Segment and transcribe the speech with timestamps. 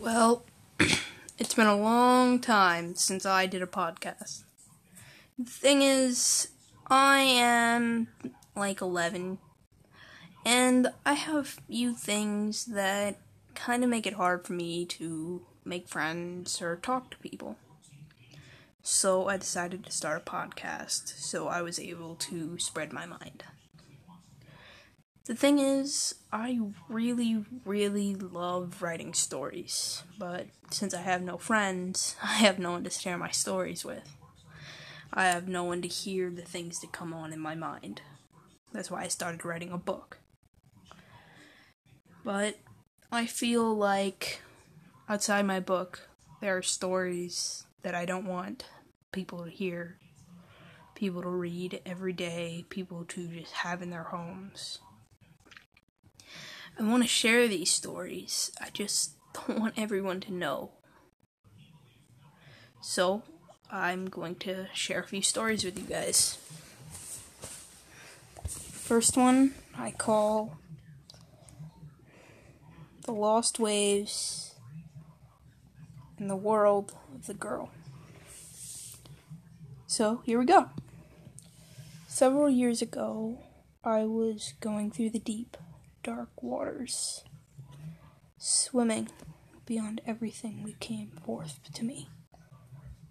[0.00, 0.44] Well,
[1.38, 4.44] it's been a long time since I did a podcast.
[5.36, 6.50] The thing is,
[6.86, 8.06] I am
[8.54, 9.38] like 11,
[10.44, 13.18] and I have a few things that
[13.56, 17.56] kind of make it hard for me to make friends or talk to people.
[18.84, 23.42] So I decided to start a podcast so I was able to spread my mind.
[25.28, 26.58] The thing is, I
[26.88, 32.84] really, really love writing stories, but since I have no friends, I have no one
[32.84, 34.16] to share my stories with.
[35.12, 38.00] I have no one to hear the things that come on in my mind.
[38.72, 40.18] That's why I started writing a book.
[42.24, 42.56] But
[43.12, 44.40] I feel like
[45.10, 46.08] outside my book,
[46.40, 48.64] there are stories that I don't want
[49.12, 49.98] people to hear,
[50.94, 54.78] people to read every day, people to just have in their homes.
[56.78, 58.52] I want to share these stories.
[58.60, 60.70] I just don't want everyone to know.
[62.80, 63.22] So,
[63.70, 66.38] I'm going to share a few stories with you guys.
[68.46, 70.58] First one I call
[73.04, 74.54] The Lost Waves
[76.16, 77.70] in the World of the Girl.
[79.86, 80.70] So, here we go.
[82.06, 83.40] Several years ago,
[83.82, 85.56] I was going through the deep
[86.08, 87.22] dark waters,
[88.38, 89.10] swimming
[89.66, 92.08] beyond everything that came forth to me.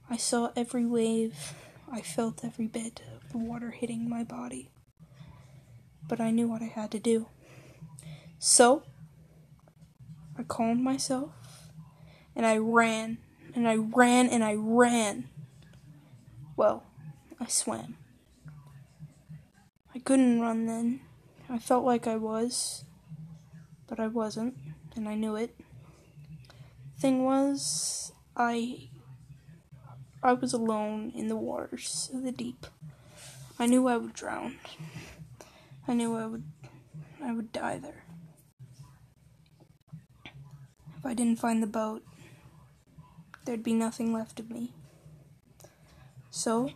[0.09, 1.54] I saw every wave,
[1.92, 4.72] I felt every bit of the water hitting my body,
[6.08, 7.28] but I knew what I had to do.
[8.39, 8.81] So,
[10.36, 11.70] I calmed myself,
[12.36, 13.20] and I ran,
[13.54, 15.30] and I ran, and I ran.
[16.56, 16.84] Well,
[17.39, 17.95] I swam.
[19.94, 21.02] I couldn't run then.
[21.50, 22.84] I felt like I was,
[23.88, 24.56] but I wasn't,
[24.95, 25.56] and I knew it.
[27.00, 28.89] Thing was, I
[30.22, 32.66] I was alone in the waters of the deep.
[33.60, 34.58] I knew I would drown.
[35.88, 36.44] I knew I would
[37.23, 38.04] I would die there.
[40.98, 42.04] If I didn't find the boat,
[43.45, 44.73] there'd be nothing left of me.
[46.30, 46.71] So,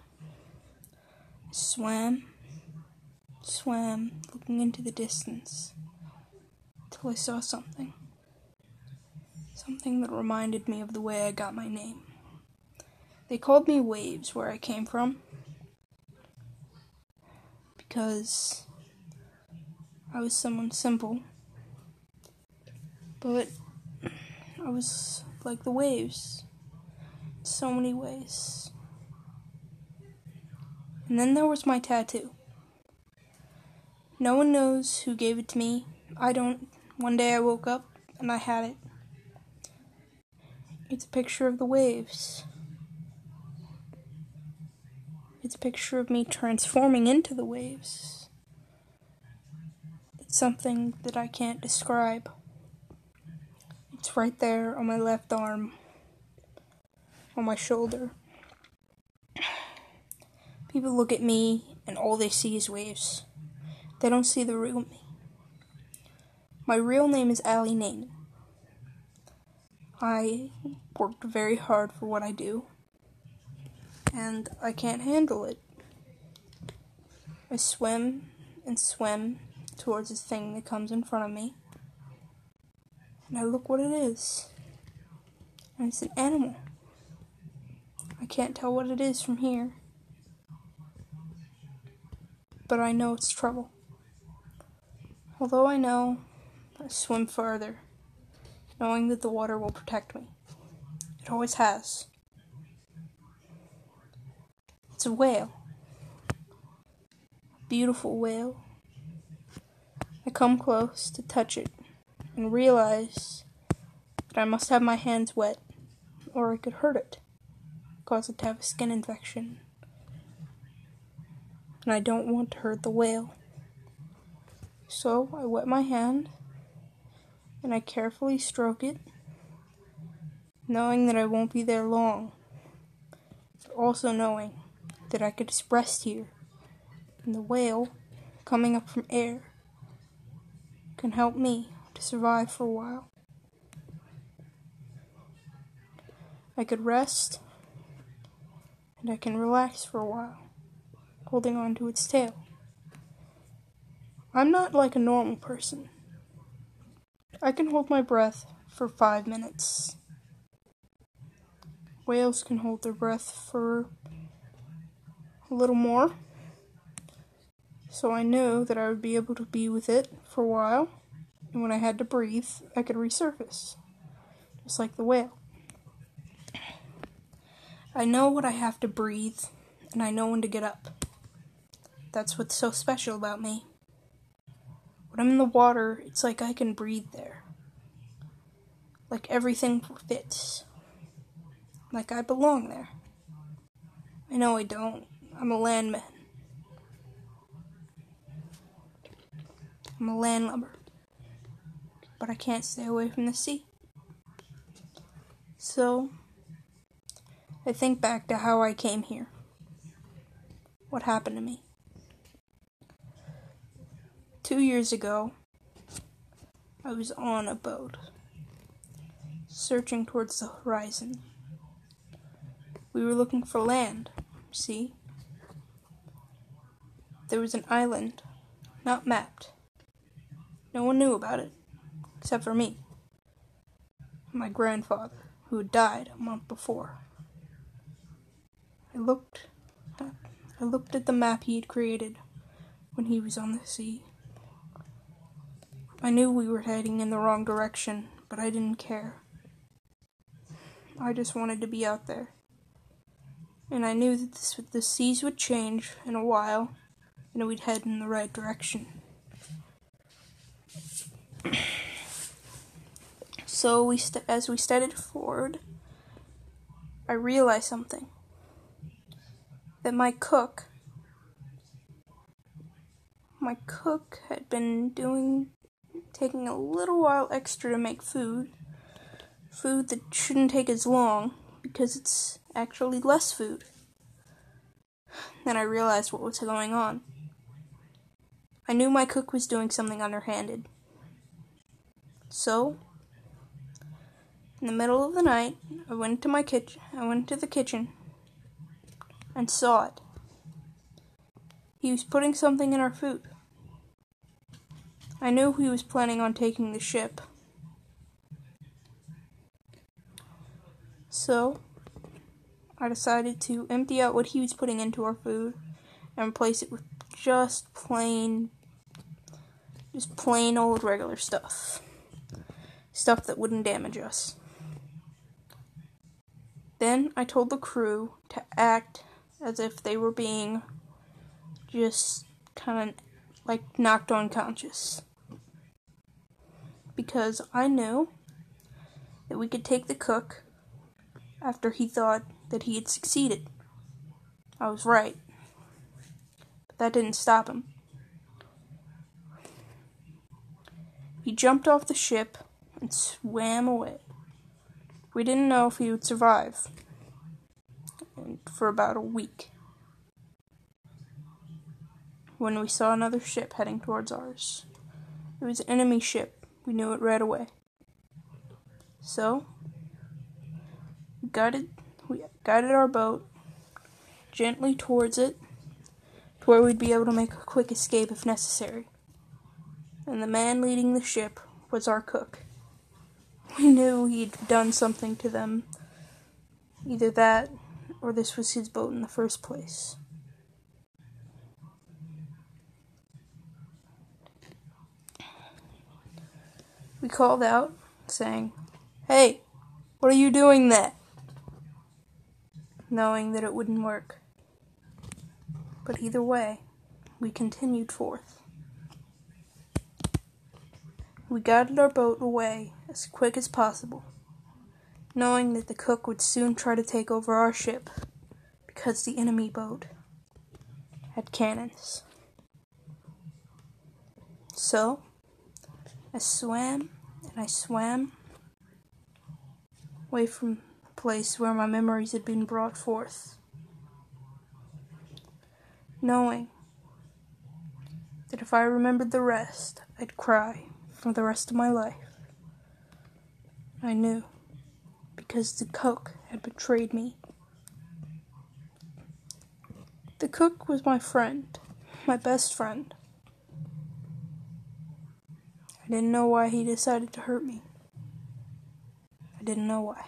[1.51, 2.30] swam,
[3.51, 5.73] swam, looking into the distance
[6.89, 7.93] till I saw something.
[9.53, 12.03] Something that reminded me of the way I got my name.
[13.29, 15.17] They called me Waves where I came from
[17.77, 18.63] because
[20.13, 21.19] I was someone simple.
[23.19, 23.49] But
[24.65, 26.43] I was like the waves
[27.39, 28.71] in so many ways.
[31.07, 32.31] And then there was my tattoo.
[34.21, 35.87] No one knows who gave it to me.
[36.15, 38.75] I don't one day I woke up and I had it.
[40.91, 42.43] It's a picture of the waves.
[45.41, 48.29] It's a picture of me transforming into the waves.
[50.19, 52.29] It's something that I can't describe.
[53.97, 55.73] It's right there on my left arm,
[57.35, 58.11] on my shoulder.
[60.71, 63.23] People look at me and all they see is waves.
[64.01, 64.99] They don't see the real me.
[66.65, 68.09] My real name is Allie Naiman.
[70.01, 70.49] I
[70.97, 72.65] worked very hard for what I do,
[74.11, 75.59] and I can't handle it.
[77.51, 78.31] I swim
[78.65, 79.37] and swim
[79.77, 81.53] towards this thing that comes in front of me,
[83.29, 84.47] and I look what it is.
[85.77, 86.55] And it's an animal.
[88.19, 89.73] I can't tell what it is from here,
[92.67, 93.69] but I know it's trouble.
[95.41, 96.19] Although I know
[96.79, 97.79] I swim farther,
[98.79, 100.21] knowing that the water will protect me.
[101.19, 102.05] It always has.
[104.93, 105.51] It's a whale.
[106.29, 108.63] A beautiful whale.
[110.27, 111.71] I come close to touch it
[112.37, 113.43] and realize
[114.27, 115.57] that I must have my hands wet
[116.35, 117.17] or I could hurt it,
[118.05, 119.59] cause it to have a skin infection.
[121.83, 123.33] And I don't want to hurt the whale.
[124.91, 126.27] So I wet my hand
[127.63, 128.97] and I carefully stroke it,
[130.67, 132.33] knowing that I won't be there long,
[133.63, 134.51] but also knowing
[135.11, 136.25] that I could just rest here,
[137.23, 137.87] and the whale,
[138.43, 139.43] coming up from air,
[140.97, 143.09] can help me to survive for a while.
[146.57, 147.39] I could rest,
[148.99, 150.37] and I can relax for a while,
[151.27, 152.35] holding on to its tail.
[154.33, 155.89] I'm not like a normal person.
[157.41, 159.95] I can hold my breath for five minutes
[162.11, 163.85] whales can hold their breath for
[165.49, 166.13] a little more.
[167.89, 170.89] So I knew that I would be able to be with it for a while,
[171.53, 173.77] and when I had to breathe, I could resurface,
[174.63, 175.37] just like the whale.
[177.95, 179.39] I know what I have to breathe,
[179.93, 181.05] and I know when to get up.
[182.11, 183.63] That's what's so special about me.
[185.11, 187.43] When I'm in the water, it's like I can breathe there.
[189.09, 190.63] Like everything fits.
[191.91, 192.89] Like I belong there.
[194.31, 195.05] I know I don't.
[195.39, 196.01] I'm a landman.
[199.99, 200.71] I'm a landlubber.
[202.17, 203.65] But I can't stay away from the sea.
[205.57, 206.09] So,
[207.65, 209.27] I think back to how I came here.
[210.89, 211.61] What happened to me?
[214.51, 215.31] Two years ago,
[216.83, 217.95] I was on a boat,
[219.47, 221.21] searching towards the horizon.
[222.91, 224.09] We were looking for land,
[224.51, 224.93] see?
[227.29, 228.23] There was an island,
[228.83, 229.51] not mapped.
[230.73, 231.53] No one knew about it,
[232.17, 232.77] except for me,
[234.33, 235.15] my grandfather,
[235.47, 236.97] who had died a month before.
[238.93, 239.47] I looked,
[239.97, 242.17] I looked at the map he had created
[242.95, 244.03] when he was on the sea.
[246.03, 249.21] I knew we were heading in the wrong direction, but I didn't care.
[250.99, 252.29] I just wanted to be out there.
[253.69, 256.71] And I knew that this, the seas would change in a while,
[257.35, 258.87] and we'd head in the right direction.
[263.45, 265.59] so we st- as we steadied forward,
[267.07, 268.07] I realized something.
[269.83, 270.65] That my cook,
[273.39, 275.51] my cook had been doing
[276.13, 278.51] taking a little while extra to make food.
[279.49, 283.63] Food that shouldn't take as long because it's actually less food.
[285.45, 287.01] Then I realized what was going on.
[288.67, 290.67] I knew my cook was doing something underhanded.
[292.29, 292.77] So,
[294.61, 295.57] in the middle of the night,
[295.89, 296.81] I went to my kitchen.
[296.95, 297.89] I went to the kitchen
[299.35, 299.99] and saw it.
[301.79, 303.23] He was putting something in our food.
[305.23, 307.21] I knew he was planning on taking the ship.
[311.09, 311.59] So,
[312.79, 315.53] I decided to empty out what he was putting into our food
[316.17, 316.81] and replace it with
[317.15, 318.49] just plain,
[319.93, 321.83] just plain old regular stuff.
[322.91, 324.35] Stuff that wouldn't damage us.
[326.79, 329.03] Then I told the crew to act
[329.39, 330.63] as if they were being
[331.67, 332.25] just
[332.55, 332.95] kind of
[333.45, 335.03] like knocked unconscious
[336.95, 338.09] because I knew
[339.29, 340.43] that we could take the cook
[341.41, 343.49] after he thought that he had succeeded.
[344.59, 345.15] I was right.
[346.67, 347.63] But that didn't stop him.
[351.23, 352.37] He jumped off the ship
[352.79, 353.99] and swam away.
[355.13, 356.67] We didn't know if he would survive
[358.15, 359.51] and for about a week
[362.37, 364.65] when we saw another ship heading towards ours.
[365.41, 367.47] It was an enemy ship we knew it right away.
[369.01, 369.45] So,
[371.21, 371.69] we guided,
[372.07, 373.27] we guided our boat
[374.31, 375.37] gently towards it
[376.41, 378.87] to where we'd be able to make a quick escape if necessary.
[380.05, 381.39] And the man leading the ship
[381.69, 382.39] was our cook.
[383.57, 385.63] We knew he'd done something to them.
[386.87, 387.49] Either that,
[388.01, 389.97] or this was his boat in the first place.
[397.01, 397.73] We called out,
[398.05, 398.51] saying,
[399.07, 399.41] Hey,
[399.99, 400.93] what are you doing there?
[402.89, 404.19] Knowing that it wouldn't work.
[405.83, 406.61] But either way,
[407.19, 408.41] we continued forth.
[411.27, 414.03] We guided our boat away as quick as possible,
[415.15, 417.89] knowing that the cook would soon try to take over our ship
[418.67, 419.85] because the enemy boat
[421.15, 422.03] had cannons.
[424.53, 425.01] So,
[426.13, 426.89] I swam
[427.23, 428.11] and I swam
[430.11, 433.37] away from the place where my memories had been brought forth,
[436.01, 436.49] knowing
[438.29, 441.95] that if I remembered the rest, I'd cry for the rest of my life.
[443.81, 444.23] I knew
[445.15, 447.15] because the cook had betrayed me.
[450.19, 451.57] The cook was my friend,
[452.05, 452.93] my best friend.
[455.83, 457.61] I didn't know why he decided to hurt me.
[459.39, 460.05] I didn't know why.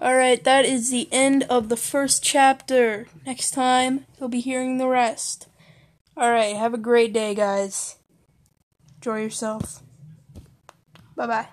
[0.00, 3.06] Alright, that is the end of the first chapter.
[3.24, 5.46] Next time, you'll be hearing the rest.
[6.16, 7.96] Alright, have a great day, guys.
[8.96, 9.82] Enjoy yourself.
[11.16, 11.48] Bye bye.